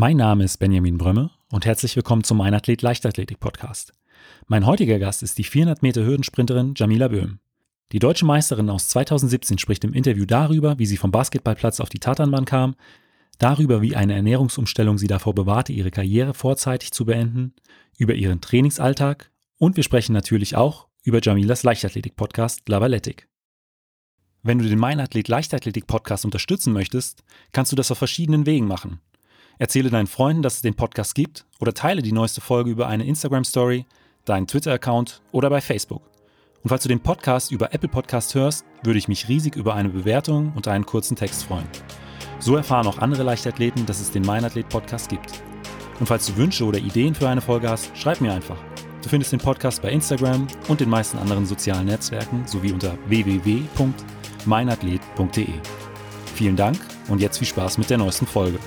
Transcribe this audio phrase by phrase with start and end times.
[0.00, 3.92] Mein Name ist Benjamin Brömme und herzlich willkommen zum Mein Athlet Leichtathletik Podcast.
[4.46, 7.38] Mein heutiger Gast ist die 400 Meter Hürdensprinterin Jamila Böhm.
[7.92, 11.98] Die deutsche Meisterin aus 2017 spricht im Interview darüber, wie sie vom Basketballplatz auf die
[11.98, 12.76] Tatanbahn kam,
[13.36, 17.52] darüber, wie eine Ernährungsumstellung sie davor bewahrte, ihre Karriere vorzeitig zu beenden,
[17.98, 23.28] über ihren Trainingsalltag und wir sprechen natürlich auch über Jamilas Leichtathletik-Podcast Lavaletic.
[24.42, 27.22] Wenn du den Mein Athlet Leichtathletik Podcast unterstützen möchtest,
[27.52, 29.02] kannst du das auf verschiedenen Wegen machen.
[29.60, 33.04] Erzähle deinen Freunden, dass es den Podcast gibt oder teile die neueste Folge über eine
[33.04, 33.84] Instagram Story,
[34.24, 36.00] deinen Twitter-Account oder bei Facebook.
[36.62, 39.90] Und falls du den Podcast über Apple Podcast hörst, würde ich mich riesig über eine
[39.90, 41.68] Bewertung und einen kurzen Text freuen.
[42.38, 45.30] So erfahren auch andere Leichtathleten, dass es den Mein Athlet Podcast gibt.
[45.98, 48.56] Und falls du Wünsche oder Ideen für eine Folge hast, schreib mir einfach.
[49.02, 55.48] Du findest den Podcast bei Instagram und den meisten anderen sozialen Netzwerken sowie unter www.meinathlet.de.
[56.34, 58.58] Vielen Dank und jetzt viel Spaß mit der neuesten Folge.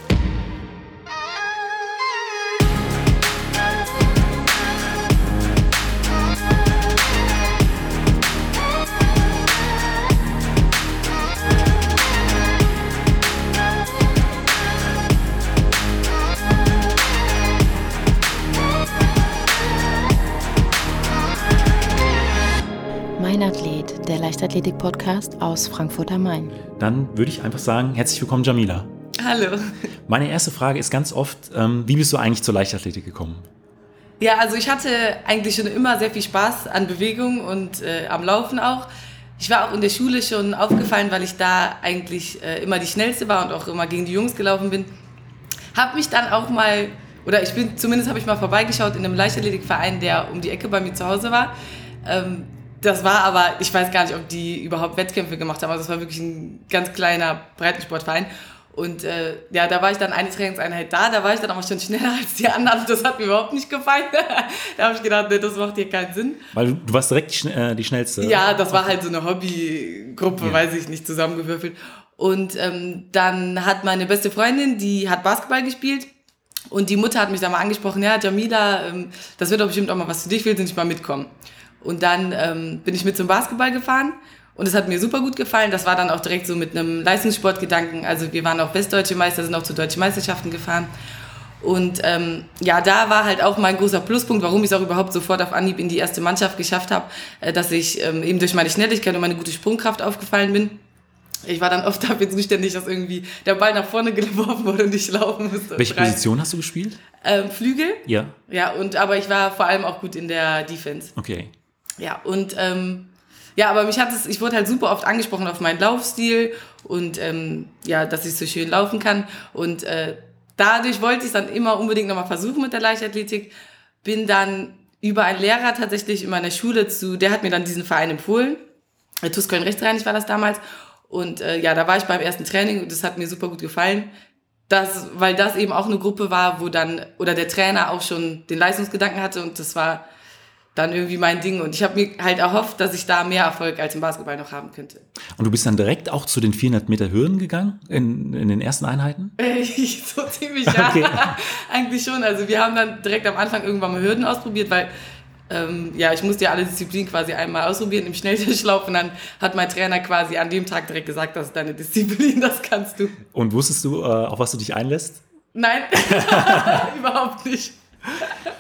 [24.54, 26.52] Leichtathletik-Podcast aus Frankfurt am Main.
[26.78, 28.86] Dann würde ich einfach sagen, herzlich willkommen, Jamila.
[29.26, 29.58] Hallo.
[30.08, 33.42] Meine erste Frage ist ganz oft, ähm, wie bist du eigentlich zur Leichtathletik gekommen?
[34.20, 34.90] Ja, also ich hatte
[35.26, 38.88] eigentlich schon immer sehr viel Spaß an Bewegung und äh, am Laufen auch.
[39.40, 42.86] Ich war auch in der Schule schon aufgefallen, weil ich da eigentlich äh, immer die
[42.86, 44.86] Schnellste war und auch immer gegen die Jungs gelaufen bin.
[45.76, 46.90] Hab mich dann auch mal,
[47.26, 50.68] oder ich bin, zumindest habe ich mal vorbeigeschaut in einem Leichtathletikverein, der um die Ecke
[50.68, 51.56] bei mir zu Hause war.
[52.06, 52.46] Ähm,
[52.84, 55.72] das war aber, ich weiß gar nicht, ob die überhaupt Wettkämpfe gemacht haben.
[55.72, 58.26] Also das war wirklich ein ganz kleiner Breitensportverein.
[58.76, 61.62] Und äh, ja, da war ich dann eine Trainingseinheit da, da war ich dann aber
[61.62, 62.82] schon schneller als die anderen.
[62.88, 64.06] Das hat mir überhaupt nicht gefallen.
[64.78, 66.36] da habe ich gedacht, nee, das macht hier keinen Sinn.
[66.54, 68.24] Weil du, du warst direkt die, äh, die schnellste.
[68.24, 70.54] Ja, das war halt so eine Hobbygruppe, ja.
[70.54, 71.78] weiß ich nicht, zusammengewürfelt.
[72.18, 76.08] Und ähm, dann hat meine beste Freundin, die hat Basketball gespielt.
[76.70, 79.92] Und die Mutter hat mich dann mal angesprochen, ja, Jamila, ähm, das wird doch bestimmt
[79.92, 81.28] auch mal was für dich, willst du nicht mal mitkommen?
[81.84, 84.14] Und dann ähm, bin ich mit zum Basketball gefahren
[84.56, 85.72] und es hat mir super gut gefallen.
[85.72, 88.06] Das war dann auch direkt so mit einem Leistungssportgedanken.
[88.06, 90.88] Also wir waren auch westdeutsche Meister, sind auch zu deutschen Meisterschaften gefahren.
[91.64, 95.14] Und ähm, ja, da war halt auch mein großer Pluspunkt, warum ich es auch überhaupt
[95.14, 97.06] sofort auf Anhieb in die erste Mannschaft geschafft habe,
[97.40, 100.72] äh, dass ich ähm, eben durch meine Schnelligkeit und meine gute Sprungkraft aufgefallen bin.
[101.46, 104.94] Ich war dann oft dafür zuständig, dass irgendwie der Ball nach vorne geworfen wurde und
[104.94, 105.78] ich laufen musste.
[105.78, 106.98] Welche Position hast du gespielt?
[107.24, 107.94] Ähm, Flügel.
[108.06, 108.26] Ja.
[108.50, 111.12] Ja, und aber ich war vor allem auch gut in der Defense.
[111.16, 111.50] Okay.
[111.98, 113.10] Ja, und ähm,
[113.56, 117.20] ja, aber mich hat es, ich wurde halt super oft angesprochen auf meinen Laufstil und
[117.20, 119.28] ähm, ja, dass ich so schön laufen kann.
[119.54, 120.18] Und äh,
[120.58, 123.52] dadurch wollte ich es dann immer unbedingt nochmal versuchen mit der Leichtathletik.
[124.04, 127.84] Bin dann über einen Lehrer tatsächlich in meiner Schule zu, der hat mir dann diesen
[127.84, 128.58] Verein empfohlen.
[129.22, 130.60] TuS Köln Rechtsrheinig war das damals.
[131.08, 133.62] Und äh, ja, da war ich beim ersten Training und das hat mir super gut
[133.62, 134.10] gefallen.
[134.68, 138.48] Das, weil das eben auch eine Gruppe war, wo dann, oder der Trainer auch schon
[138.48, 140.06] den Leistungsgedanken hatte und das war
[140.76, 141.62] dann irgendwie mein Ding.
[141.62, 144.52] Und ich habe mir halt erhofft, dass ich da mehr Erfolg als im Basketball noch
[144.52, 145.02] haben könnte.
[145.38, 148.62] Und du bist dann direkt auch zu den 400 Meter Hürden gegangen in, in den
[148.62, 149.32] ersten Einheiten?
[150.16, 150.90] so ziemlich, ja.
[150.90, 151.06] Okay.
[151.72, 152.24] Eigentlich schon.
[152.24, 154.90] Also wir haben dann direkt am Anfang irgendwann mal Hürden ausprobiert, weil
[155.50, 159.56] ähm, ja, ich musste ja alle Disziplinen quasi einmal ausprobieren im Schnelltischlauf und dann hat
[159.56, 163.10] mein Trainer quasi an dem Tag direkt gesagt, das ist deine Disziplin, das kannst du.
[163.34, 165.22] Und wusstest du, äh, auf was du dich einlässt?
[165.54, 165.84] Nein,
[166.98, 167.74] überhaupt nicht.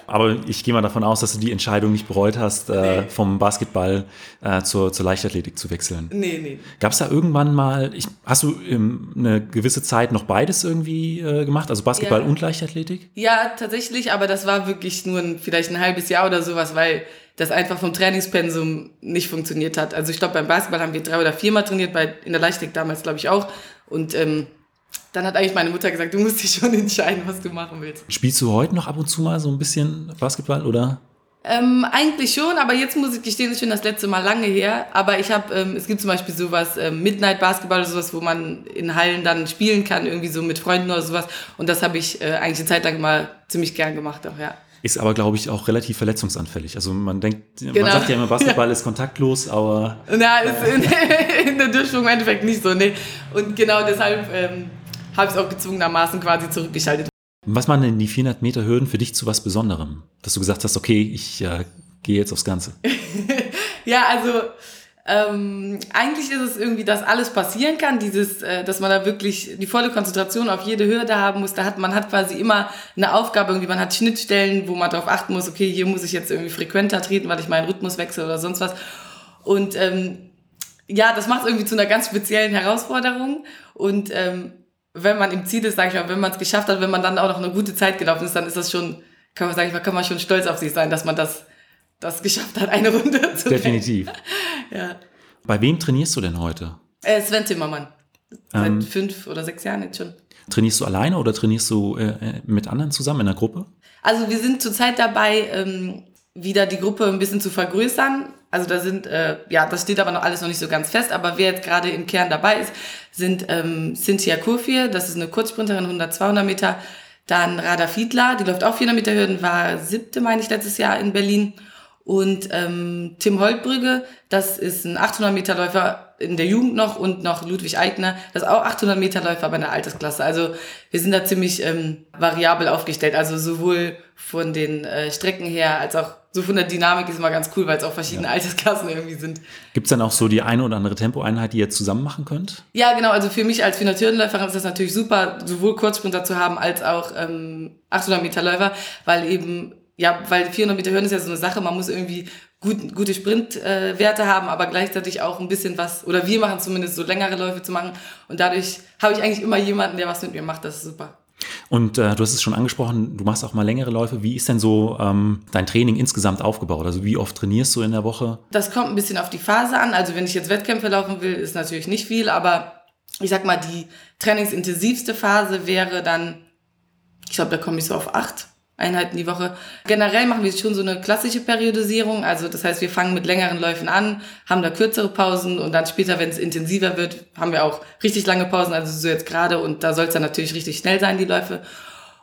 [0.08, 3.10] Aber ich gehe mal davon aus, dass du die Entscheidung nicht bereut hast, äh, nee.
[3.10, 4.06] vom Basketball
[4.42, 6.10] äh, zur, zur Leichtathletik zu wechseln.
[6.12, 6.60] Nee, nee.
[6.80, 11.20] Gab es da irgendwann mal, ich, hast du ähm, eine gewisse Zeit noch beides irgendwie
[11.20, 12.28] äh, gemacht, also Basketball ja.
[12.28, 13.10] und Leichtathletik?
[13.16, 17.04] Ja, tatsächlich, aber das war wirklich nur ein, vielleicht ein halbes Jahr oder sowas, weil
[17.36, 19.94] das einfach vom Trainingspensum nicht funktioniert hat.
[19.94, 22.76] Also ich glaube, beim Basketball haben wir drei oder viermal trainiert, bei, in der Leichtathletik
[22.76, 23.48] damals glaube ich auch.
[23.88, 24.48] Und ähm,
[25.14, 28.04] dann hat eigentlich meine Mutter gesagt, du musst dich schon entscheiden, was du machen willst.
[28.10, 31.00] Spielst du heute noch ab und zu mal so ein bisschen Basketball oder?
[31.46, 34.88] Ähm, eigentlich schon, aber jetzt muss ich gestehen, ist schon das letzte Mal lange her.
[34.94, 38.22] Aber ich habe, ähm, es gibt zum Beispiel sowas, ähm, Midnight Basketball oder sowas, wo
[38.22, 41.28] man in Hallen dann spielen kann, irgendwie so mit Freunden oder sowas.
[41.58, 44.56] Und das habe ich äh, eigentlich eine Zeit lang mal ziemlich gern gemacht auch, ja.
[44.84, 46.76] Ist aber, glaube ich, auch relativ verletzungsanfällig.
[46.76, 47.82] Also man denkt, genau.
[47.82, 48.72] man sagt ja immer, Basketball ja.
[48.72, 49.98] ist kontaktlos, aber.
[50.10, 50.84] Na, ist in,
[51.50, 52.94] in der Durchführung im Endeffekt nicht so, nee.
[53.34, 54.70] Und genau deshalb ähm,
[55.16, 57.10] habe ich es auch gezwungenermaßen quasi zurückgeschaltet.
[57.46, 60.04] Was waren denn die 400 Meter Hürden für dich zu was Besonderem?
[60.22, 61.66] Dass du gesagt hast, okay, ich äh,
[62.02, 62.74] gehe jetzt aufs Ganze.
[63.86, 64.30] ja, also
[65.06, 69.58] Ähm, eigentlich ist es irgendwie, dass alles passieren kann, dieses, äh, dass man da wirklich
[69.58, 71.54] die volle Konzentration auf jede Hürde haben muss.
[71.54, 75.10] Da hat man hat quasi immer eine Aufgabe, irgendwie man hat Schnittstellen, wo man darauf
[75.10, 78.24] achten muss, okay, hier muss ich jetzt irgendwie frequenter treten, weil ich meinen Rhythmus wechsle
[78.24, 78.76] oder sonst was.
[79.44, 80.30] Und ähm,
[80.88, 83.44] ja, das macht es irgendwie zu einer ganz speziellen Herausforderung.
[83.74, 84.54] Und ähm,
[84.94, 87.02] wenn man im Ziel ist, sage ich mal, wenn man es geschafft hat, wenn man
[87.02, 89.02] dann auch noch eine gute Zeit gelaufen ist, dann ist das schon,
[89.36, 91.46] kann man sagen, kann man schon stolz auf sich sein, dass man das
[92.00, 94.10] das geschafft hat, eine Runde zu Definitiv.
[94.72, 94.96] ja.
[95.46, 96.76] Bei wem trainierst du denn heute?
[97.04, 97.88] Äh, Sven Timmermann.
[98.52, 100.14] Seit ähm, fünf oder sechs Jahren jetzt schon.
[100.50, 103.66] Trainierst du alleine oder trainierst du äh, äh, mit anderen zusammen in der Gruppe?
[104.02, 106.04] Also wir sind zurzeit dabei, ähm,
[106.34, 108.34] wieder die Gruppe ein bisschen zu vergrößern.
[108.54, 111.12] Also da sind, äh, ja, das steht aber noch alles noch nicht so ganz fest,
[111.12, 112.72] aber wer jetzt gerade im Kern dabei ist,
[113.12, 116.78] sind ähm, Cynthia Kurfir, das ist eine Kurzsprinterin, 100, 200 Meter.
[117.26, 121.00] Dann Rada Fiedler, die läuft auch 400 Meter Hürden, war siebte, meine ich, letztes Jahr
[121.00, 121.54] in Berlin.
[122.04, 127.24] Und ähm, Tim Holtbrügge, das ist ein 800 Meter Läufer in der Jugend noch und
[127.24, 130.24] noch Ludwig Eigner, das ist auch 800 Meter Läufer bei einer Altersklasse.
[130.24, 130.54] Also
[130.92, 133.16] wir sind da ziemlich ähm, variabel aufgestellt.
[133.16, 137.30] Also sowohl von den äh, Strecken her als auch so von der Dynamik ist immer
[137.30, 138.34] ganz cool, weil es auch verschiedene ja.
[138.34, 139.40] Altersklassen irgendwie sind.
[139.74, 142.64] Gibt es dann auch so die eine oder andere Tempoeinheit, die ihr zusammen machen könnt?
[142.74, 143.12] Ja, genau.
[143.12, 146.82] Also für mich als 400 Hürdenläuferin ist das natürlich super, sowohl Kurzsprinter zu haben als
[146.82, 148.72] auch ähm, 800 Meter Läufer,
[149.06, 152.28] weil eben ja, weil 400 Meter Höhen ist ja so eine Sache, man muss irgendwie
[152.60, 156.96] gut, gute Sprintwerte äh, haben, aber gleichzeitig auch ein bisschen was, oder wir machen zumindest
[156.96, 157.92] so längere Läufe zu machen.
[158.28, 160.66] Und dadurch habe ich eigentlich immer jemanden, der was mit mir macht.
[160.66, 161.20] Das ist super.
[161.70, 164.24] Und äh, du hast es schon angesprochen, du machst auch mal längere Läufe.
[164.24, 166.86] Wie ist denn so ähm, dein Training insgesamt aufgebaut?
[166.86, 168.40] Also wie oft trainierst du in der Woche?
[168.52, 169.94] Das kommt ein bisschen auf die Phase an.
[169.94, 172.84] Also wenn ich jetzt Wettkämpfe laufen will, ist natürlich nicht viel, aber
[173.20, 173.88] ich sag mal, die
[174.20, 176.44] trainingsintensivste Phase wäre dann,
[177.30, 179.56] ich glaube, da komme ich so auf acht Einheiten die Woche.
[179.86, 182.24] Generell machen wir schon so eine klassische Periodisierung.
[182.24, 185.86] Also das heißt, wir fangen mit längeren Läufen an, haben da kürzere Pausen und dann
[185.86, 189.60] später, wenn es intensiver wird, haben wir auch richtig lange Pausen, also so jetzt gerade
[189.60, 191.62] und da soll es dann natürlich richtig schnell sein, die Läufe.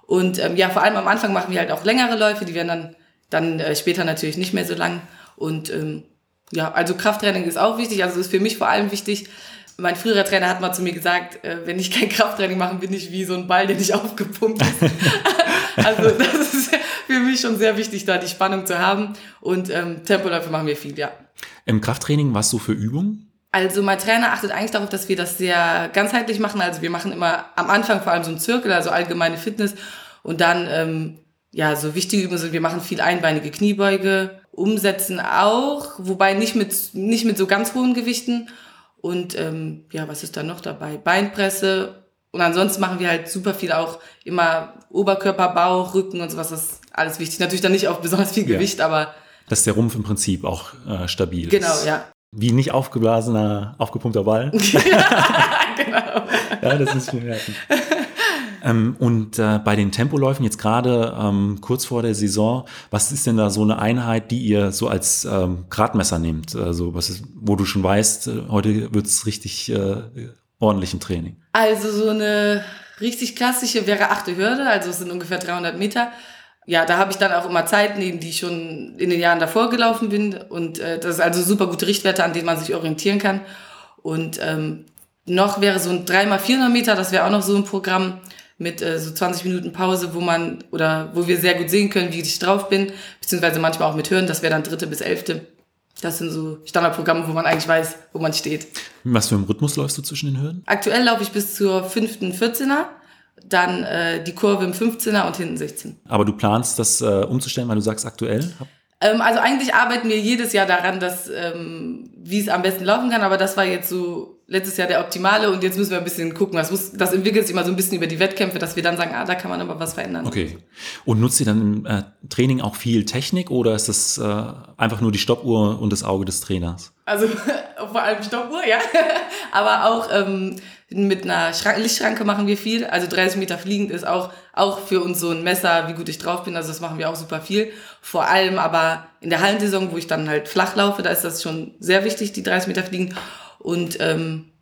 [0.06, 2.68] Und ähm, ja, vor allem am Anfang machen wir halt auch längere Läufe, die werden
[2.68, 2.96] dann,
[3.30, 5.02] dann äh, später natürlich nicht mehr so lang.
[5.36, 6.02] Und ähm,
[6.52, 8.02] ja, also Krafttraining ist auch wichtig.
[8.02, 9.28] Also ist für mich vor allem wichtig,
[9.76, 12.92] mein früherer Trainer hat mal zu mir gesagt, äh, wenn ich kein Krafttraining mache, bin
[12.92, 14.92] ich wie so ein Ball, der nicht aufgepumpt ist.
[15.84, 16.70] Also das ist
[17.06, 19.14] für mich schon sehr wichtig, da die Spannung zu haben.
[19.40, 21.10] Und ähm, Tempoläufe machen wir viel, ja.
[21.66, 23.30] Im Krafttraining, was so für Übungen?
[23.52, 26.60] Also mein Trainer achtet eigentlich darauf, dass wir das sehr ganzheitlich machen.
[26.60, 29.74] Also wir machen immer am Anfang vor allem so einen Zirkel, also allgemeine Fitness.
[30.22, 31.18] Und dann, ähm,
[31.52, 36.90] ja, so wichtige Übungen sind, wir machen viel einbeinige Kniebeuge, umsetzen auch, wobei nicht mit,
[36.92, 38.48] nicht mit so ganz hohen Gewichten.
[39.00, 40.96] Und ähm, ja, was ist da noch dabei?
[40.96, 41.99] Beinpresse.
[42.32, 46.50] Und ansonsten machen wir halt super viel auch immer Oberkörper, Bauch, Rücken und sowas.
[46.50, 47.40] Das ist alles wichtig.
[47.40, 48.86] Natürlich dann nicht auf besonders viel Gewicht, ja.
[48.86, 49.14] aber.
[49.48, 51.84] Dass der Rumpf im Prinzip auch äh, stabil genau, ist.
[51.84, 52.04] Genau, ja.
[52.32, 54.50] Wie nicht aufgeblasener, aufgepumpter Ball.
[55.76, 56.22] genau.
[56.62, 57.54] ja, das ist mir merken.
[58.62, 63.26] Ähm, und äh, bei den Tempoläufen jetzt gerade ähm, kurz vor der Saison, was ist
[63.26, 66.54] denn da so eine Einheit, die ihr so als ähm, Gradmesser nehmt?
[66.54, 70.02] Also was ist, wo du schon weißt, äh, heute wird es richtig äh,
[70.60, 71.36] ordentlich im Training.
[71.52, 72.64] Also so eine
[73.00, 76.12] richtig klassische wäre achte Hürde, also es sind ungefähr 300 Meter.
[76.66, 79.70] Ja, da habe ich dann auch immer Zeiten, die ich schon in den Jahren davor
[79.70, 80.34] gelaufen bin.
[80.34, 83.40] Und äh, das ist also super gute Richtwerte, an denen man sich orientieren kann.
[84.02, 84.84] Und ähm,
[85.26, 88.20] noch wäre so ein 3x400 Meter, das wäre auch noch so ein Programm
[88.58, 92.12] mit äh, so 20 Minuten Pause, wo man oder wo wir sehr gut sehen können,
[92.12, 95.46] wie ich drauf bin, beziehungsweise manchmal auch mit Hören, das wäre dann dritte bis elfte.
[96.00, 98.66] Das sind so Standardprogramme, wo man eigentlich weiß, wo man steht.
[99.04, 100.62] Was für einen Rhythmus läufst du zwischen den Hürden?
[100.66, 102.86] Aktuell laufe ich bis zur fünften 14er,
[103.44, 105.96] dann äh, die Kurve im 15er und hinten 16.
[106.08, 108.50] Aber du planst das äh, umzustellen, weil du sagst aktuell?
[109.00, 113.10] Ähm, also eigentlich arbeiten wir jedes Jahr daran, dass ähm, wie es am besten laufen
[113.10, 116.04] kann, aber das war jetzt so letztes Jahr der optimale und jetzt müssen wir ein
[116.04, 116.56] bisschen gucken.
[116.56, 118.96] Das, muss, das entwickelt sich immer so ein bisschen über die Wettkämpfe, dass wir dann
[118.96, 120.26] sagen, ah, da kann man aber was verändern.
[120.26, 120.58] Okay.
[121.04, 124.44] Und nutzt ihr dann im äh, Training auch viel Technik oder ist das äh,
[124.76, 126.92] einfach nur die Stoppuhr und das Auge des Trainers?
[127.04, 127.28] Also
[127.92, 128.78] vor allem Stoppuhr, ja.
[129.52, 130.56] aber auch ähm,
[130.88, 132.84] mit einer Schrank Lichtschranke machen wir viel.
[132.84, 136.18] Also 30 Meter fliegend ist auch, auch für uns so ein Messer, wie gut ich
[136.18, 136.56] drauf bin.
[136.56, 137.70] Also das machen wir auch super viel.
[138.00, 141.40] Vor allem aber in der Hallensaison, wo ich dann halt flach laufe, da ist das
[141.40, 143.14] schon sehr wichtig, die 30 Meter fliegend.
[143.60, 144.52] Und ähm,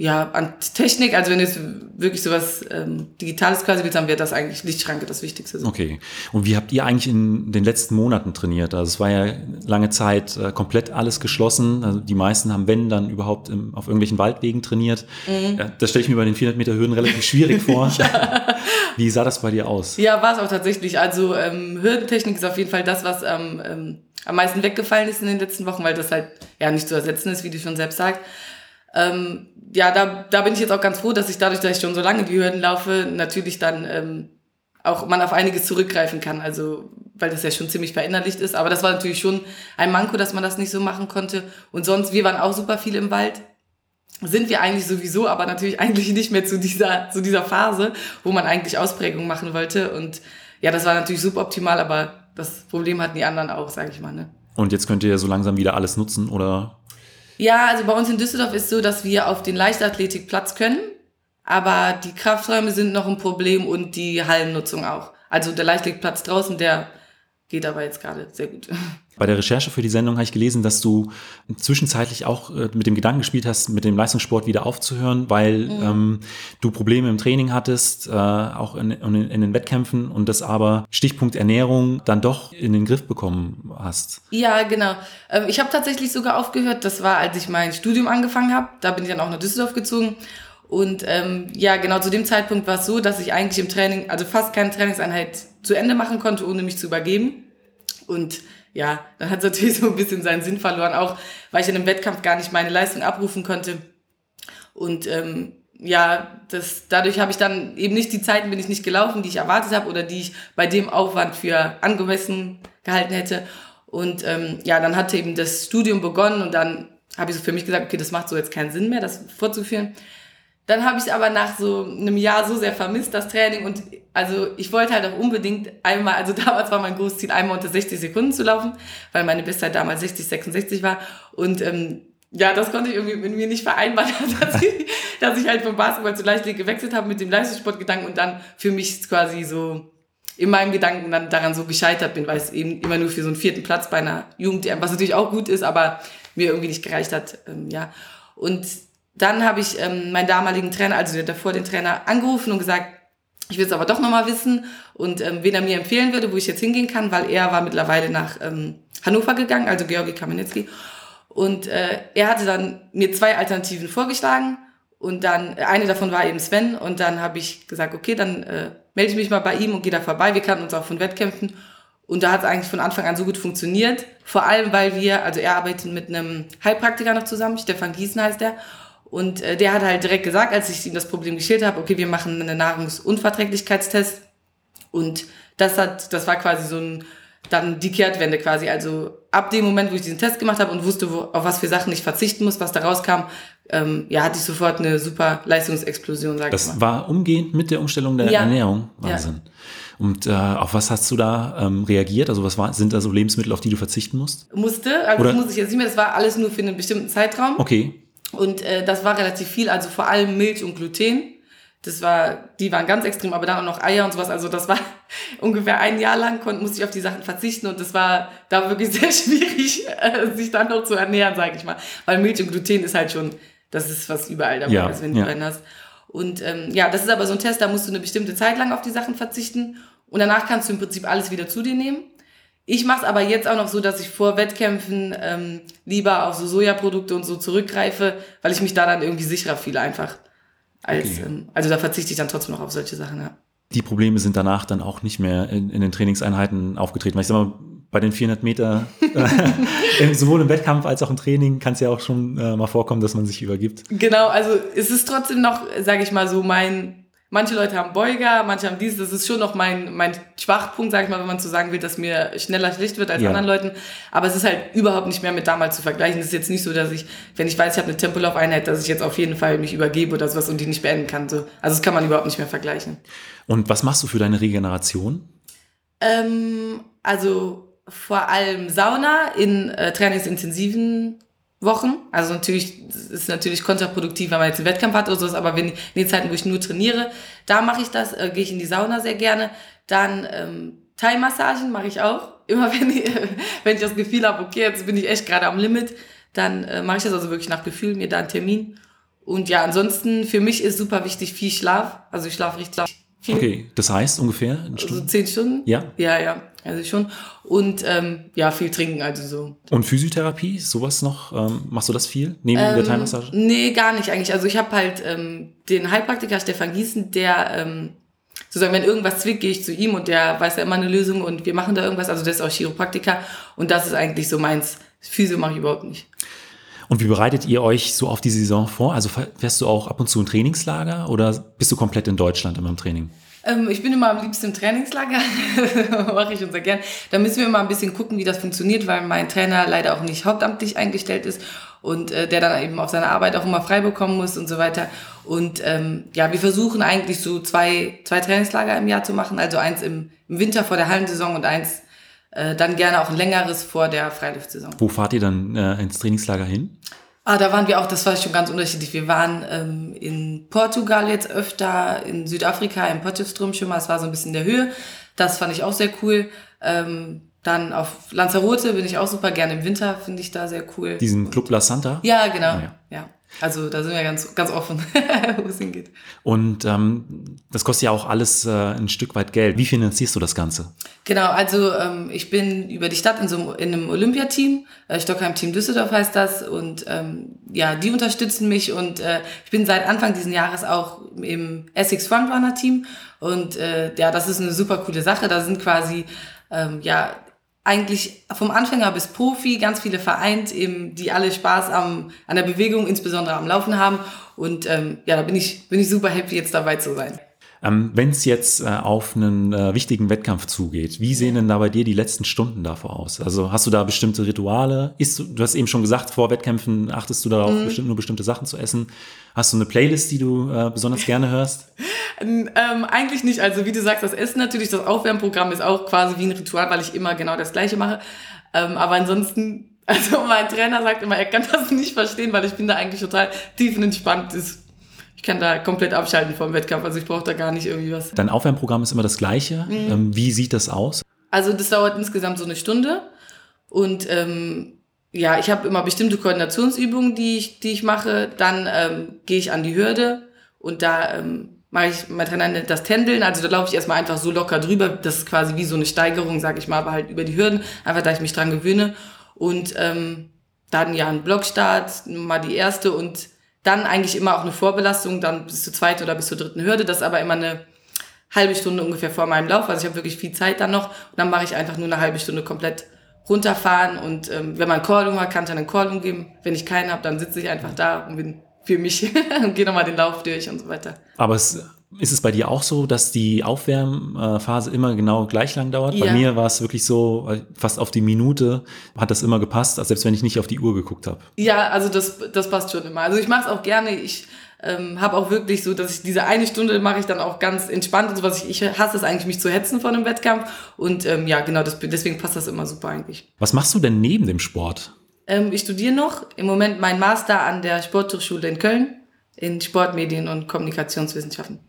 [0.00, 1.58] ja, an Technik, also wenn du jetzt
[1.96, 5.58] wirklich sowas ähm, Digitales quasi willst, dann wäre das eigentlich Lichtschranke das Wichtigste.
[5.64, 5.98] Okay.
[6.32, 8.74] Und wie habt ihr eigentlich in den letzten Monaten trainiert?
[8.74, 9.34] Also es war ja
[9.66, 11.82] lange Zeit äh, komplett alles geschlossen.
[11.82, 15.04] Also die meisten haben, wenn, dann überhaupt im, auf irgendwelchen Waldwegen trainiert.
[15.26, 15.58] Mhm.
[15.58, 17.90] Ja, das stelle ich mir bei den 400 Meter Hürden relativ schwierig vor.
[17.98, 18.56] ja.
[18.96, 19.96] Wie sah das bei dir aus?
[19.96, 21.00] Ja, war es auch tatsächlich.
[21.00, 25.22] Also ähm, Hürdentechnik ist auf jeden Fall das, was ähm, ähm, am meisten weggefallen ist
[25.22, 26.28] in den letzten Wochen, weil das halt
[26.60, 28.20] ja nicht zu ersetzen ist, wie du schon selbst sagst.
[28.98, 31.82] Ähm, ja, da, da bin ich jetzt auch ganz froh, dass ich dadurch, dass ich
[31.82, 34.28] schon so lange die Hürden laufe, natürlich dann ähm,
[34.82, 36.40] auch man auf einiges zurückgreifen kann.
[36.40, 38.54] Also, weil das ja schon ziemlich verinnerlicht ist.
[38.54, 39.40] Aber das war natürlich schon
[39.76, 41.44] ein Manko, dass man das nicht so machen konnte.
[41.70, 43.40] Und sonst, wir waren auch super viel im Wald.
[44.20, 47.92] Sind wir eigentlich sowieso, aber natürlich eigentlich nicht mehr zu dieser, zu dieser Phase,
[48.24, 49.92] wo man eigentlich Ausprägung machen wollte.
[49.92, 50.22] Und
[50.60, 54.12] ja, das war natürlich suboptimal, aber das Problem hatten die anderen auch, sage ich mal.
[54.12, 54.30] Ne?
[54.56, 56.78] Und jetzt könnt ihr so langsam wieder alles nutzen, oder?
[57.38, 60.80] Ja, also bei uns in Düsseldorf ist so, dass wir auf den Leichtathletikplatz können,
[61.44, 65.12] aber die Krafträume sind noch ein Problem und die Hallennutzung auch.
[65.30, 66.88] Also der Leichtathletikplatz draußen, der
[67.48, 68.68] geht aber jetzt gerade sehr gut.
[69.18, 71.10] Bei der Recherche für die Sendung habe ich gelesen, dass du
[71.56, 75.82] zwischenzeitlich auch äh, mit dem Gedanken gespielt hast, mit dem Leistungssport wieder aufzuhören, weil mhm.
[75.82, 76.20] ähm,
[76.60, 80.86] du Probleme im Training hattest, äh, auch in, in, in, den Wettkämpfen und das aber
[80.90, 84.22] Stichpunkt Ernährung dann doch in den Griff bekommen hast.
[84.30, 84.94] Ja, genau.
[85.30, 86.84] Ähm, ich habe tatsächlich sogar aufgehört.
[86.84, 88.68] Das war, als ich mein Studium angefangen habe.
[88.80, 90.16] Da bin ich dann auch nach Düsseldorf gezogen.
[90.68, 94.10] Und ähm, ja, genau zu dem Zeitpunkt war es so, dass ich eigentlich im Training,
[94.10, 97.44] also fast keine Trainingseinheit zu Ende machen konnte, ohne mich zu übergeben.
[98.06, 98.40] Und
[98.72, 101.18] ja, dann hat es natürlich so ein bisschen seinen Sinn verloren, auch
[101.50, 103.78] weil ich in einem Wettkampf gar nicht meine Leistung abrufen konnte.
[104.74, 108.84] Und ähm, ja, das, dadurch habe ich dann eben nicht die Zeiten bin ich nicht
[108.84, 113.46] gelaufen, die ich erwartet habe oder die ich bei dem Aufwand für angemessen gehalten hätte.
[113.86, 117.52] Und ähm, ja, dann hatte eben das Studium begonnen und dann habe ich so für
[117.52, 119.94] mich gesagt, okay, das macht so jetzt keinen Sinn mehr, das vorzuführen.
[120.68, 123.64] Dann habe ich aber nach so einem Jahr so sehr vermisst, das Training.
[123.64, 123.82] Und
[124.12, 127.70] also ich wollte halt auch unbedingt einmal, also damals war mein großes Ziel, einmal unter
[127.70, 128.74] 60 Sekunden zu laufen,
[129.12, 130.98] weil meine Bestzeit damals 60, 66 war.
[131.32, 134.86] Und ähm, ja, das konnte ich irgendwie mit mir nicht vereinbaren, dass ich,
[135.20, 138.70] dass ich halt vom Basketball zu Leichtathletik gewechselt habe mit dem Leistungssportgedanken und dann für
[138.70, 139.90] mich quasi so
[140.36, 143.28] in meinem Gedanken dann daran so gescheitert bin, weil es eben immer nur für so
[143.28, 145.98] einen vierten Platz bei einer Jugend, was natürlich auch gut ist, aber
[146.34, 147.90] mir irgendwie nicht gereicht hat, ähm, ja.
[148.36, 148.66] Und
[149.22, 152.86] dann habe ich ähm, meinen damaligen Trainer, also davor den Trainer, angerufen und gesagt,
[153.50, 156.36] ich will es aber doch nochmal wissen und ähm, wen er mir empfehlen würde, wo
[156.36, 160.68] ich jetzt hingehen kann, weil er war mittlerweile nach ähm, Hannover gegangen, also Georgi Kamenetsky.
[161.28, 164.58] Und äh, er hatte dann mir zwei Alternativen vorgeschlagen
[164.98, 168.70] und dann, eine davon war eben Sven und dann habe ich gesagt, okay, dann äh,
[168.94, 170.34] melde ich mich mal bei ihm und gehe da vorbei.
[170.34, 171.54] Wir kannten uns auch von Wettkämpfen
[172.06, 174.04] und da hat es eigentlich von Anfang an so gut funktioniert.
[174.24, 178.40] Vor allem, weil wir, also er arbeitet mit einem Heilpraktiker noch zusammen, Stefan Gießen heißt
[178.40, 178.56] der.
[179.10, 181.96] Und äh, der hat halt direkt gesagt, als ich ihm das Problem geschildert habe, okay,
[181.96, 184.22] wir machen einen Nahrungsunverträglichkeitstest.
[184.90, 187.04] Und das hat, das war quasi so ein,
[187.50, 188.68] dann die Kehrtwende quasi.
[188.68, 191.58] Also ab dem Moment, wo ich diesen Test gemacht habe und wusste, wo, auf was
[191.58, 193.24] für Sachen ich verzichten muss, was da rauskam,
[193.70, 196.74] ähm, ja, hatte ich sofort eine super Leistungsexplosion, sag das ich mal.
[196.74, 198.40] Das war umgehend mit der Umstellung der ja.
[198.40, 198.90] Ernährung.
[198.98, 199.42] Wahnsinn.
[199.44, 199.50] Ja.
[199.98, 202.28] Und äh, auf was hast du da ähm, reagiert?
[202.28, 204.54] Also was war, sind da so Lebensmittel, auf die du verzichten musst?
[204.54, 205.32] Musste, also Oder?
[205.32, 207.56] das muss ich jetzt nicht mehr, das war alles nur für einen bestimmten Zeitraum.
[207.58, 208.07] Okay.
[208.32, 211.34] Und äh, das war relativ viel, also vor allem Milch und Gluten.
[211.82, 214.30] Das war, die waren ganz extrem, aber dann auch noch Eier und sowas.
[214.30, 214.78] Also das war
[215.40, 218.68] ungefähr ein Jahr lang, konnte, musste ich auf die Sachen verzichten und das war da
[218.68, 221.76] wirklich sehr schwierig, äh, sich dann noch zu ernähren, sage ich mal.
[222.04, 223.30] Weil Milch und Gluten ist halt schon,
[223.70, 225.40] das ist was überall dabei ja, ist, wenn du ja.
[225.40, 225.62] hast.
[226.08, 228.58] Und ähm, ja, das ist aber so ein Test, da musst du eine bestimmte Zeit
[228.58, 229.76] lang auf die Sachen verzichten
[230.10, 232.07] und danach kannst du im Prinzip alles wieder zu dir nehmen.
[232.70, 236.34] Ich mache es aber jetzt auch noch so, dass ich vor Wettkämpfen ähm, lieber auf
[236.34, 240.16] so Sojaprodukte und so zurückgreife, weil ich mich da dann irgendwie sicherer fühle einfach.
[240.82, 241.22] Als, okay.
[241.24, 243.30] ähm, also da verzichte ich dann trotzdem noch auf solche Sachen, ja.
[243.72, 247.14] Die Probleme sind danach dann auch nicht mehr in, in den Trainingseinheiten aufgetreten.
[247.14, 247.54] Weil ich sag mal,
[247.90, 251.88] bei den 400 Meter, äh, sowohl im Wettkampf als auch im Training, kann es ja
[251.88, 253.84] auch schon äh, mal vorkommen, dass man sich übergibt.
[253.88, 256.97] Genau, also es ist trotzdem noch, sage ich mal so, mein
[257.30, 258.98] Manche Leute haben Beuger, manche haben dieses.
[258.98, 261.78] Das ist schon noch mein, mein Schwachpunkt, sag ich mal, wenn man so sagen will,
[261.78, 263.28] dass mir schneller schlecht wird als ja.
[263.28, 263.72] anderen Leuten.
[264.10, 266.20] Aber es ist halt überhaupt nicht mehr mit damals zu vergleichen.
[266.20, 267.04] Es ist jetzt nicht so, dass ich,
[267.36, 270.14] wenn ich weiß, ich habe eine Tempolaufeinheit, dass ich jetzt auf jeden Fall mich übergebe
[270.14, 271.28] oder sowas und die nicht beenden kann.
[271.28, 271.46] So.
[271.60, 272.96] Also das kann man überhaupt nicht mehr vergleichen.
[273.46, 275.28] Und was machst du für deine Regeneration?
[276.00, 281.18] Ähm, also vor allem Sauna in äh, trainingsintensiven
[281.60, 281.96] Wochen.
[282.12, 285.68] Also natürlich ist natürlich kontraproduktiv, wenn man jetzt einen Wettkampf hat oder sowas, aber wenn
[285.68, 287.10] in den Zeiten, wo ich nur trainiere,
[287.46, 289.50] da mache ich das, äh, gehe ich in die Sauna sehr gerne.
[289.86, 292.32] Dann ähm, Thai-Massagen mache ich auch.
[292.48, 293.04] Immer wenn ich,
[293.64, 295.94] wenn ich das Gefühl habe, okay, jetzt bin ich echt gerade am Limit,
[296.32, 298.78] dann äh, mache ich das also wirklich nach Gefühl, mir da einen Termin.
[299.24, 301.98] Und ja, ansonsten für mich ist super wichtig viel Schlaf.
[302.10, 302.84] Also ich schlafe richtig
[303.20, 303.34] viel.
[303.34, 305.62] Okay, das heißt ungefähr also zehn Stunden?
[305.66, 305.84] Ja.
[305.98, 307.10] Ja, ja, also schon.
[307.44, 309.56] Und ähm, ja, viel trinken, also so.
[309.70, 311.32] Und Physiotherapie, sowas noch?
[311.32, 313.30] Ähm, machst du das viel neben ähm, der Thai-Massage?
[313.32, 314.32] Nee, gar nicht eigentlich.
[314.32, 317.90] Also ich habe halt ähm, den Heilpraktiker Stefan Gießen, der ähm,
[318.48, 321.22] sozusagen, wenn irgendwas zwickt, gehe ich zu ihm und der weiß ja immer eine Lösung
[321.22, 322.08] und wir machen da irgendwas.
[322.08, 323.20] Also der ist auch Chiropraktiker
[323.56, 324.78] und das ist eigentlich so meins.
[325.00, 326.06] Physio mache ich überhaupt nicht.
[326.88, 328.94] Und wie bereitet ihr euch so auf die Saison vor?
[328.94, 332.56] Also fährst du auch ab und zu ein Trainingslager oder bist du komplett in Deutschland
[332.58, 333.10] immer im Training?
[333.48, 335.18] Ähm, ich bin immer am liebsten im Trainingslager,
[336.14, 336.80] mache ich unser gern.
[337.10, 340.02] Da müssen wir mal ein bisschen gucken, wie das funktioniert, weil mein Trainer leider auch
[340.02, 341.40] nicht hauptamtlich eingestellt ist
[341.80, 344.58] und äh, der dann eben auf seine Arbeit auch immer frei bekommen muss und so
[344.58, 344.88] weiter.
[345.24, 349.58] Und ähm, ja, wir versuchen eigentlich so zwei, zwei Trainingslager im Jahr zu machen, also
[349.58, 351.82] eins im, im Winter vor der Hallensaison und eins
[352.32, 354.74] äh, dann gerne auch ein längeres vor der Freiluftsaison.
[354.78, 356.76] Wo fahrt ihr dann äh, ins Trainingslager hin?
[357.28, 358.94] Ah, da waren wir auch, das war schon ganz unterschiedlich.
[358.94, 363.98] Wir waren ähm, in Portugal jetzt öfter, in Südafrika, in Potchefstroom schon mal, es war
[363.98, 364.72] so ein bisschen der Höhe.
[365.14, 366.30] Das fand ich auch sehr cool.
[366.62, 370.64] Ähm, dann auf Lanzarote bin ich auch super gerne im Winter, finde ich da sehr
[370.78, 370.96] cool.
[370.96, 372.00] Diesen Club La Santa?
[372.02, 372.46] Ja, genau.
[372.46, 372.74] Ah, ja.
[372.88, 373.08] ja.
[373.40, 374.82] Also da sind wir ganz, ganz offen,
[375.36, 375.90] wo es hingeht.
[376.22, 379.56] Und ähm, das kostet ja auch alles äh, ein Stück weit Geld.
[379.58, 380.72] Wie finanzierst du das Ganze?
[381.04, 384.98] Genau, also ähm, ich bin über die Stadt in so einem, in einem Olympiateam, äh,
[384.98, 386.46] Stockheim Team Düsseldorf heißt das.
[386.46, 391.00] Und ähm, ja, die unterstützen mich und äh, ich bin seit Anfang dieses Jahres auch
[391.16, 392.86] im Essex Frontrunner Team.
[393.20, 395.28] Und äh, ja, das ist eine super coole Sache.
[395.28, 396.04] Da sind quasi
[396.50, 397.14] ähm, ja
[397.68, 402.42] eigentlich vom Anfänger bis Profi ganz viele vereint, eben, die alle Spaß am, an der
[402.42, 403.98] Bewegung, insbesondere am Laufen haben.
[404.36, 407.20] Und ähm, ja, da bin ich, bin ich super happy, jetzt dabei zu sein.
[407.62, 411.58] Ähm, Wenn es jetzt äh, auf einen äh, wichtigen Wettkampf zugeht, wie sehen denn da
[411.58, 413.20] bei dir die letzten Stunden davor aus?
[413.20, 414.94] Also hast du da bestimmte Rituale?
[414.98, 417.64] Ist, du hast eben schon gesagt, vor Wettkämpfen achtest du darauf, mhm.
[417.64, 418.86] bestimmt, nur bestimmte Sachen zu essen.
[419.34, 421.72] Hast du eine Playlist, die du äh, besonders gerne hörst?
[422.20, 422.48] ähm,
[422.84, 423.40] eigentlich nicht.
[423.40, 426.70] Also wie du sagst, das Essen natürlich, das Aufwärmprogramm ist auch quasi wie ein Ritual,
[426.70, 428.00] weil ich immer genau das Gleiche mache.
[428.54, 432.52] Ähm, aber ansonsten, also mein Trainer sagt immer, er kann das nicht verstehen, weil ich
[432.52, 434.32] bin da eigentlich total tiefenentspannt.
[434.32, 434.58] Das
[435.18, 436.84] ich kann da komplett abschalten vom Wettkampf.
[436.84, 438.12] Also ich brauche da gar nicht irgendwie was.
[438.12, 439.66] Dein Aufwärmprogramm ist immer das gleiche.
[439.68, 439.92] Mhm.
[439.92, 441.02] Ähm, wie sieht das aus?
[441.32, 443.02] Also das dauert insgesamt so eine Stunde.
[443.68, 444.74] Und ähm,
[445.10, 448.30] ja, ich habe immer bestimmte Koordinationsübungen, die ich, die ich mache.
[448.36, 450.28] Dann ähm, gehe ich an die Hürde
[450.60, 453.24] und da ähm, mache ich, mein Trainer nennt das Tändeln.
[453.24, 454.88] Also da laufe ich erstmal einfach so locker drüber.
[454.88, 457.62] Das ist quasi wie so eine Steigerung, sage ich mal, aber halt über die Hürden.
[457.84, 458.94] Einfach, da ich mich dran gewöhne.
[459.34, 460.30] Und ähm,
[460.70, 463.30] dann ja ein Blockstart, mal die erste und
[463.62, 466.84] dann eigentlich immer auch eine Vorbelastung, dann bis zur zweiten oder bis zur dritten Hürde.
[466.84, 467.66] Das aber immer eine
[468.34, 469.68] halbe Stunde ungefähr vor meinem Lauf.
[469.68, 470.88] Also ich habe wirklich viel Zeit dann noch.
[470.88, 472.84] Und dann mache ich einfach nur eine halbe Stunde komplett
[473.28, 473.98] runterfahren.
[473.98, 476.32] Und ähm, wenn man Callung hat, kann ich dann einen Callung geben.
[476.42, 479.64] Wenn ich keinen habe, dann sitze ich einfach da und bin für mich und gehe
[479.64, 480.94] nochmal den Lauf durch und so weiter.
[481.16, 481.64] Aber es
[481.98, 485.94] ist es bei dir auch so, dass die Aufwärmphase immer genau gleich lang dauert?
[485.94, 486.06] Ja.
[486.06, 488.64] Bei mir war es wirklich so, fast auf die Minute
[488.96, 491.18] hat das immer gepasst, selbst wenn ich nicht auf die Uhr geguckt habe.
[491.36, 493.02] Ja, also das, das passt schon immer.
[493.02, 493.90] Also ich mache es auch gerne.
[493.96, 494.26] Ich
[494.62, 497.68] ähm, habe auch wirklich so, dass ich diese eine Stunde mache ich dann auch ganz
[497.68, 498.42] entspannt und sowas.
[498.42, 500.50] Ich, ich hasse es eigentlich, mich zu hetzen vor einem Wettkampf.
[500.76, 503.32] Und ähm, ja, genau, das, deswegen passt das immer super eigentlich.
[503.38, 504.94] Was machst du denn neben dem Sport?
[505.26, 508.94] Ähm, ich studiere noch im Moment meinen Master an der Sporthochschule in Köln
[509.38, 511.60] in Sportmedien und Kommunikationswissenschaften.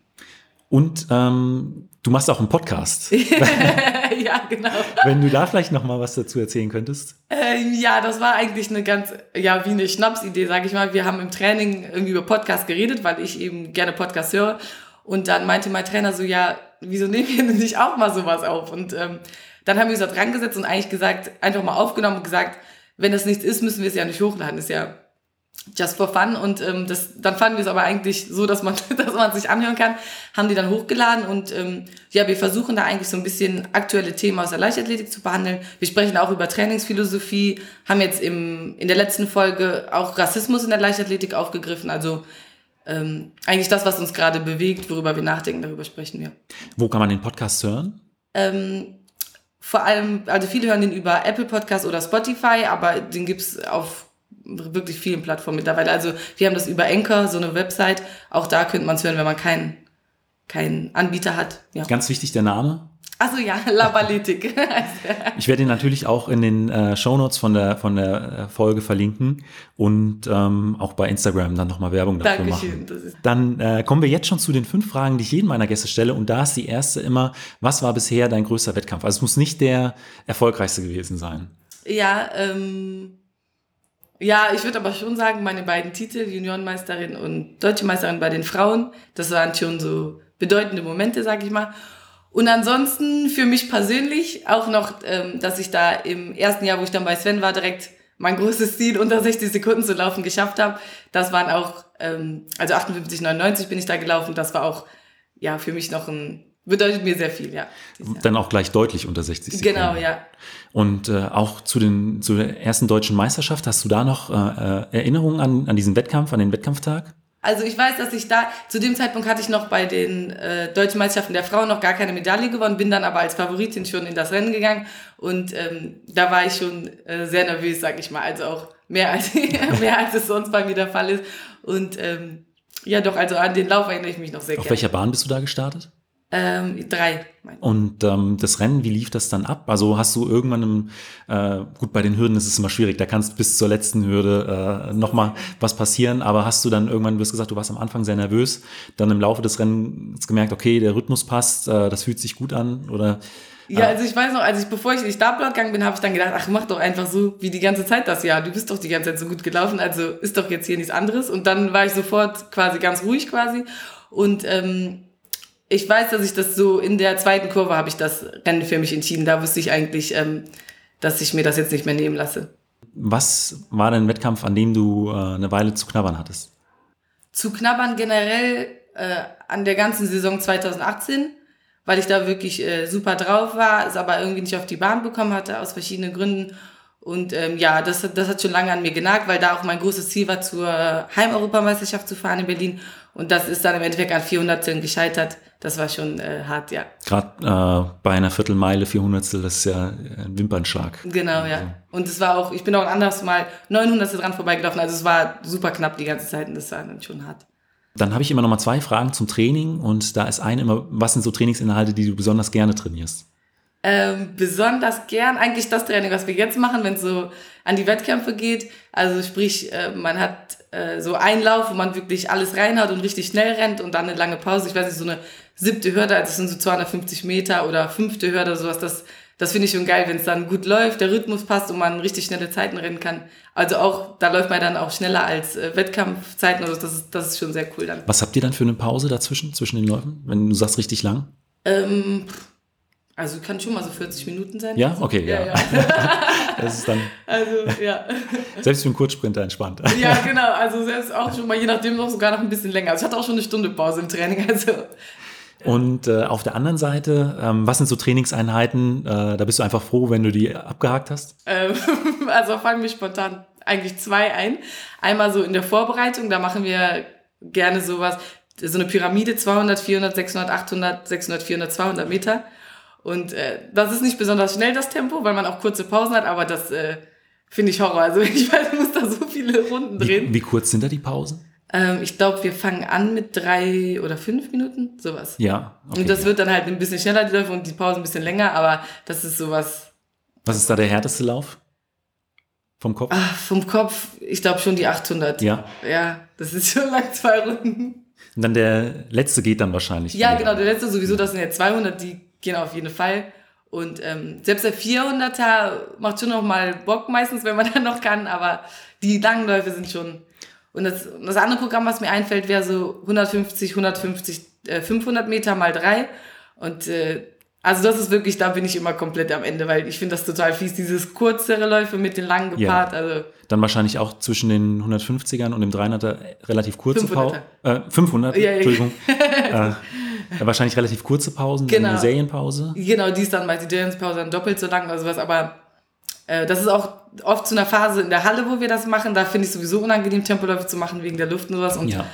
[0.70, 3.12] Und ähm, du machst auch einen Podcast.
[3.12, 4.70] ja, genau.
[5.04, 7.16] Wenn du da vielleicht noch mal was dazu erzählen könntest.
[7.30, 10.94] Ähm, ja, das war eigentlich eine ganz, ja, wie eine Schnapsidee, sage ich mal.
[10.94, 14.60] Wir haben im Training irgendwie über Podcast geredet, weil ich eben gerne Podcast höre.
[15.04, 18.44] Und dann meinte mein Trainer so, ja, wieso nehmen wir denn nicht auch mal sowas
[18.44, 18.72] auf?
[18.72, 19.20] Und ähm,
[19.66, 22.60] dann haben wir uns da dran gesetzt und eigentlich gesagt, einfach mal aufgenommen und gesagt,
[22.98, 24.60] wenn das nichts ist, müssen wir es ja nicht hochladen.
[24.60, 24.94] Ist ja
[25.78, 28.76] just for fun und ähm, das, dann fanden wir es aber eigentlich so, dass man,
[28.98, 29.96] dass man sich anhören kann,
[30.36, 34.16] haben die dann hochgeladen und ähm, ja, wir versuchen da eigentlich so ein bisschen aktuelle
[34.16, 35.60] Themen aus der Leichtathletik zu behandeln.
[35.80, 40.70] Wir sprechen auch über Trainingsphilosophie, haben jetzt im, in der letzten Folge auch Rassismus in
[40.70, 42.26] der Leichtathletik aufgegriffen, also
[42.86, 46.32] ähm, eigentlich das, was uns gerade bewegt, worüber wir nachdenken, darüber sprechen wir.
[46.76, 48.02] Wo kann man den Podcast hören?
[48.34, 48.96] Ähm,
[49.60, 54.09] vor allem, also viele hören den über Apple Podcast oder Spotify, aber den gibt's auf
[54.30, 55.92] wirklich vielen Plattformen mittlerweile.
[55.92, 58.02] Also wir haben das über Anchor, so eine Website.
[58.30, 59.78] Auch da könnte man es hören, wenn man keinen
[60.48, 61.62] keinen Anbieter hat.
[61.74, 61.86] Ja.
[61.86, 62.90] Ganz wichtig der Name.
[63.22, 64.56] Also ja, Labalitik.
[65.38, 68.82] ich werde ihn natürlich auch in den äh, Shownotes von der, von der äh, Folge
[68.82, 69.44] verlinken
[69.76, 73.14] und ähm, auch bei Instagram dann nochmal Werbung dafür Dankeschön, machen.
[73.22, 75.90] Dann äh, kommen wir jetzt schon zu den fünf Fragen, die ich jedem meiner Gäste
[75.90, 76.14] stelle.
[76.14, 79.04] Und da ist die erste immer, was war bisher dein größter Wettkampf?
[79.04, 81.52] Also es muss nicht der erfolgreichste gewesen sein.
[81.86, 83.19] Ja, ähm,
[84.20, 88.44] Ja, ich würde aber schon sagen, meine beiden Titel, Juniorenmeisterin und Deutsche Meisterin bei den
[88.44, 91.74] Frauen, das waren schon so bedeutende Momente, sag ich mal.
[92.30, 96.84] Und ansonsten für mich persönlich auch noch, ähm, dass ich da im ersten Jahr, wo
[96.84, 100.60] ich dann bei Sven war, direkt mein großes Ziel unter 60 Sekunden zu laufen geschafft
[100.60, 100.80] habe.
[101.14, 104.36] Das waren auch, ähm, also 58, 99 bin ich da gelaufen.
[104.36, 104.86] Das war auch
[105.36, 107.68] ja für mich noch ein bedeutet mir sehr viel, ja.
[108.22, 109.76] Dann auch gleich deutlich unter 60 Sekunden.
[109.76, 110.26] Genau, ja.
[110.72, 114.34] Und äh, auch zu den zu der ersten deutschen Meisterschaft, hast du da noch äh,
[114.34, 117.14] äh Erinnerungen an, an diesen Wettkampf, an den Wettkampftag?
[117.42, 120.74] Also ich weiß, dass ich da, zu dem Zeitpunkt hatte ich noch bei den äh,
[120.74, 124.06] deutschen Meisterschaften der Frauen noch gar keine Medaille gewonnen, bin dann aber als Favoritin schon
[124.06, 128.12] in das Rennen gegangen und ähm, da war ich schon äh, sehr nervös, sag ich
[128.12, 129.34] mal, also auch mehr als,
[129.80, 131.24] mehr als es sonst bei mir der Fall ist.
[131.62, 132.46] Und ähm,
[132.84, 134.72] ja doch, also an den Lauf erinnere ich mich noch sehr Auf gerne.
[134.72, 135.92] welcher Bahn bist du da gestartet?
[136.32, 137.26] Ähm, drei.
[137.60, 139.64] Und ähm, das Rennen, wie lief das dann ab?
[139.66, 140.90] Also hast du irgendwann, im,
[141.28, 144.90] äh, gut, bei den Hürden ist es immer schwierig, da kannst bis zur letzten Hürde
[144.92, 147.80] äh, nochmal was passieren, aber hast du dann irgendwann, du hast gesagt, du warst am
[147.80, 148.62] Anfang sehr nervös,
[148.96, 152.54] dann im Laufe des Rennens gemerkt, okay, der Rhythmus passt, äh, das fühlt sich gut
[152.54, 153.20] an oder...
[153.68, 155.96] Ja, also ich weiß noch, als ich, bevor ich in die Startblock gegangen bin, habe
[155.96, 158.42] ich dann gedacht, ach, mach doch einfach so wie die ganze Zeit das Jahr.
[158.42, 160.92] Du bist doch die ganze Zeit so gut gelaufen, also ist doch jetzt hier nichts
[160.92, 161.30] anderes.
[161.30, 163.66] Und dann war ich sofort quasi ganz ruhig quasi.
[164.10, 165.04] Und ähm,
[165.70, 168.80] ich weiß, dass ich das so in der zweiten Kurve habe ich das Rennen für
[168.80, 169.26] mich entschieden.
[169.26, 170.46] Da wusste ich eigentlich, ähm,
[171.00, 172.56] dass ich mir das jetzt nicht mehr nehmen lasse.
[172.96, 176.52] Was war denn ein Wettkampf, an dem du äh, eine Weile zu knabbern hattest?
[177.32, 181.30] Zu knabbern generell äh, an der ganzen Saison 2018,
[181.86, 185.04] weil ich da wirklich äh, super drauf war, es aber irgendwie nicht auf die Bahn
[185.04, 186.58] bekommen hatte, aus verschiedenen Gründen.
[187.02, 189.80] Und ähm, ja, das, das hat schon lange an mir genagt, weil da auch mein
[189.80, 192.80] großes Ziel war, zur Heimeuropameisterschaft zu fahren in Berlin.
[193.14, 195.38] Und das ist dann im Endeffekt an 400 gescheitert.
[195.60, 196.86] Das war schon äh, hart, ja.
[197.06, 201.00] Gerade äh, bei einer Viertelmeile, 400 das ist ja ein Wimpernschlag.
[201.04, 201.58] Genau, ja.
[201.58, 201.68] Also.
[201.92, 204.80] Und es war auch, ich bin auch ein anderes Mal 900 dran vorbeigelaufen.
[204.80, 207.46] Also es war super knapp die ganze Zeit und das war dann schon hart.
[207.96, 210.86] Dann habe ich immer noch mal zwei Fragen zum Training und da ist eine immer,
[210.90, 213.26] was sind so Trainingsinhalte, die du besonders gerne trainierst?
[213.82, 217.32] Ähm, besonders gern eigentlich das Training, was wir jetzt machen, wenn es so
[217.64, 218.70] an die Wettkämpfe geht.
[218.92, 223.00] Also sprich, äh, man hat äh, so einen Lauf, wo man wirklich alles reinhaut und
[223.00, 224.68] richtig schnell rennt und dann eine lange Pause.
[224.68, 225.20] Ich weiß nicht, so eine
[225.56, 228.80] siebte Hürde, also das sind so 250 Meter oder fünfte Hürde, sowas.
[228.80, 229.06] Das,
[229.38, 232.02] das finde ich schon geil, wenn es dann gut läuft, der Rhythmus passt und man
[232.02, 233.24] richtig schnelle Zeiten rennen kann.
[233.54, 236.66] Also auch, da läuft man dann auch schneller als äh, Wettkampfzeiten.
[236.66, 238.04] Also das ist, das ist schon sehr cool dann.
[238.08, 241.04] Was habt ihr dann für eine Pause dazwischen, zwischen den Läufen, wenn du sagst richtig
[241.04, 241.28] lang?
[241.64, 242.26] Ähm,
[243.20, 244.78] also kann schon mal so 40 Minuten sein.
[244.78, 245.48] Ja, okay, ja.
[245.48, 245.54] ja,
[246.62, 247.02] das ist dann.
[247.26, 247.52] Also,
[247.82, 248.06] ja.
[248.62, 249.82] Selbst für einen Kurzsprinter entspannt.
[250.00, 250.54] ja, genau.
[250.54, 252.92] Also selbst auch schon mal, je nachdem noch sogar noch ein bisschen länger.
[252.92, 254.48] Also ich hatte auch schon eine Stunde Pause im Training.
[254.50, 254.72] Also.
[255.66, 259.06] Und äh, auf der anderen Seite, ähm, was sind so Trainingseinheiten?
[259.06, 261.36] Äh, da bist du einfach froh, wenn du die abgehakt hast?
[261.46, 261.74] Ähm,
[262.28, 264.60] also fangen wir spontan eigentlich zwei ein.
[265.02, 267.06] Einmal so in der Vorbereitung, da machen wir
[267.42, 268.18] gerne sowas,
[268.62, 272.44] so eine Pyramide, 200, 400, 600, 800, 600, 400, 200 Meter.
[273.04, 276.26] Und äh, das ist nicht besonders schnell, das Tempo, weil man auch kurze Pausen hat,
[276.26, 276.98] aber das äh,
[277.50, 278.02] finde ich Horror.
[278.02, 280.30] Also ich weiß, muss da so viele Runden drehen.
[280.30, 281.46] Wie, wie kurz sind da die Pausen?
[281.72, 285.36] Ähm, ich glaube, wir fangen an mit drei oder fünf Minuten, sowas.
[285.38, 285.80] Ja.
[285.90, 286.26] Okay, und das ja.
[286.26, 288.84] wird dann halt ein bisschen schneller, die Läufe, und die Pause ein bisschen länger, aber
[289.06, 289.92] das ist sowas.
[290.46, 291.60] Was ist da der härteste Lauf?
[292.80, 293.12] Vom Kopf?
[293.14, 295.42] Ach, vom Kopf, ich glaube schon die 800.
[295.42, 295.66] Ja.
[295.88, 298.06] Ja, das ist schon lang zwei Runden.
[298.36, 300.14] Und dann der letzte geht dann wahrscheinlich.
[300.14, 303.32] Ja, genau, der letzte sowieso, das sind ja 200, die gehen auf jeden Fall.
[303.70, 308.02] Und ähm, selbst der 400er macht schon noch mal Bock meistens, wenn man dann noch
[308.02, 308.62] kann, aber
[309.04, 310.22] die langen Läufe sind schon.
[310.72, 315.56] Und das, das andere Programm, was mir einfällt, wäre so 150, 150, äh, 500 Meter
[315.56, 316.08] mal drei.
[316.56, 317.24] Und äh,
[317.62, 320.26] also das ist wirklich, da bin ich immer komplett am Ende, weil ich finde das
[320.26, 322.94] total fies, dieses kürzere Läufe mit den langen gepaart.
[322.94, 323.00] Ja.
[323.00, 327.42] Also Dann wahrscheinlich auch zwischen den 150ern und dem 300er relativ kurze Pause.
[327.64, 328.94] Äh, 500, ja, Entschuldigung.
[329.08, 329.72] äh,
[330.40, 331.90] wahrscheinlich relativ kurze Pausen, genau.
[331.90, 332.74] eine Serienpause.
[332.76, 335.56] Genau, die ist dann meist die Serienpause dann doppelt so lang oder sowas, aber
[336.28, 339.14] äh, das ist auch oft zu einer Phase in der Halle, wo wir das machen.
[339.14, 341.76] Da finde ich sowieso unangenehm, Tempoläufe zu machen wegen der Luft und sowas.
[341.76, 342.06] Und ja.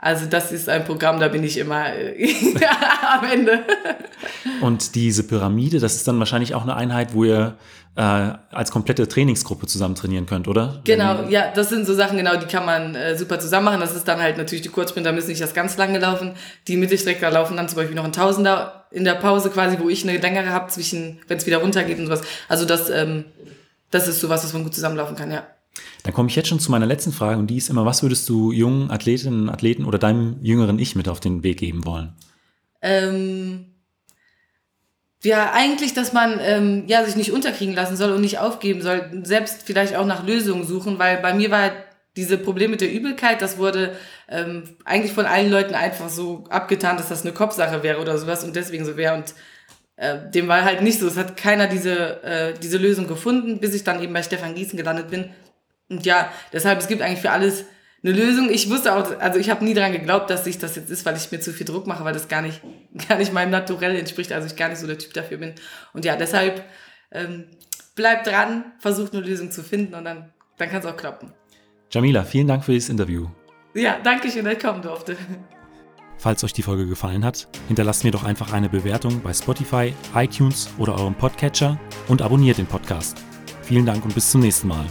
[0.00, 2.32] Also das ist ein Programm, da bin ich immer äh,
[3.18, 3.64] am Ende.
[4.60, 7.56] Und diese Pyramide, das ist dann wahrscheinlich auch eine Einheit, wo ihr
[7.96, 10.80] äh, als komplette Trainingsgruppe zusammen trainieren könnt, oder?
[10.84, 13.80] Genau, ja, das sind so Sachen, genau, die kann man äh, super zusammen machen.
[13.80, 16.34] Das ist dann halt natürlich, die Kurzsprinter müssen nicht das ganz lange laufen.
[16.68, 20.08] Die Mittelstrecker laufen dann zum Beispiel noch ein Tausender in der Pause quasi, wo ich
[20.08, 22.22] eine längere habe zwischen, wenn es wieder runtergeht und sowas.
[22.48, 23.24] Also das, ähm,
[23.90, 25.44] das ist sowas, was man gut zusammenlaufen kann, ja.
[26.02, 28.28] Dann komme ich jetzt schon zu meiner letzten Frage und die ist immer, was würdest
[28.28, 32.14] du jungen Athletinnen Athleten oder deinem jüngeren Ich mit auf den Weg geben wollen?
[32.82, 33.66] Ähm,
[35.24, 39.10] Ja, eigentlich, dass man ähm, ja, sich nicht unterkriegen lassen soll und nicht aufgeben soll,
[39.24, 41.72] selbst vielleicht auch nach Lösungen suchen, weil bei mir war
[42.16, 43.96] diese Probleme mit der Übelkeit, das wurde
[44.28, 48.44] ähm, eigentlich von allen Leuten einfach so abgetan, dass das eine Kopfsache wäre oder sowas
[48.44, 49.14] und deswegen so wäre.
[49.14, 49.34] Und
[49.96, 51.06] äh, dem war halt nicht so.
[51.08, 54.76] Es hat keiner diese, äh, diese Lösung gefunden, bis ich dann eben bei Stefan Gießen
[54.76, 55.30] gelandet bin.
[55.88, 57.64] Und ja, deshalb, es gibt eigentlich für alles
[58.02, 58.50] eine Lösung.
[58.50, 61.16] Ich wusste auch, also ich habe nie daran geglaubt, dass ich das jetzt ist, weil
[61.16, 62.60] ich mir zu viel Druck mache, weil das gar nicht,
[63.08, 65.54] gar nicht meinem Naturell entspricht, also ich gar nicht so der Typ dafür bin.
[65.92, 66.64] Und ja, deshalb
[67.10, 67.46] ähm,
[67.94, 71.32] bleibt dran, versucht eine Lösung zu finden und dann, dann kann es auch klappen.
[71.90, 73.28] Jamila, vielen Dank für dieses Interview.
[73.74, 75.16] Ja, danke schön, dass ich kommen durfte.
[76.18, 80.68] Falls euch die Folge gefallen hat, hinterlasst mir doch einfach eine Bewertung bei Spotify, iTunes
[80.76, 83.22] oder eurem Podcatcher und abonniert den Podcast.
[83.62, 84.86] Vielen Dank und bis zum nächsten Mal.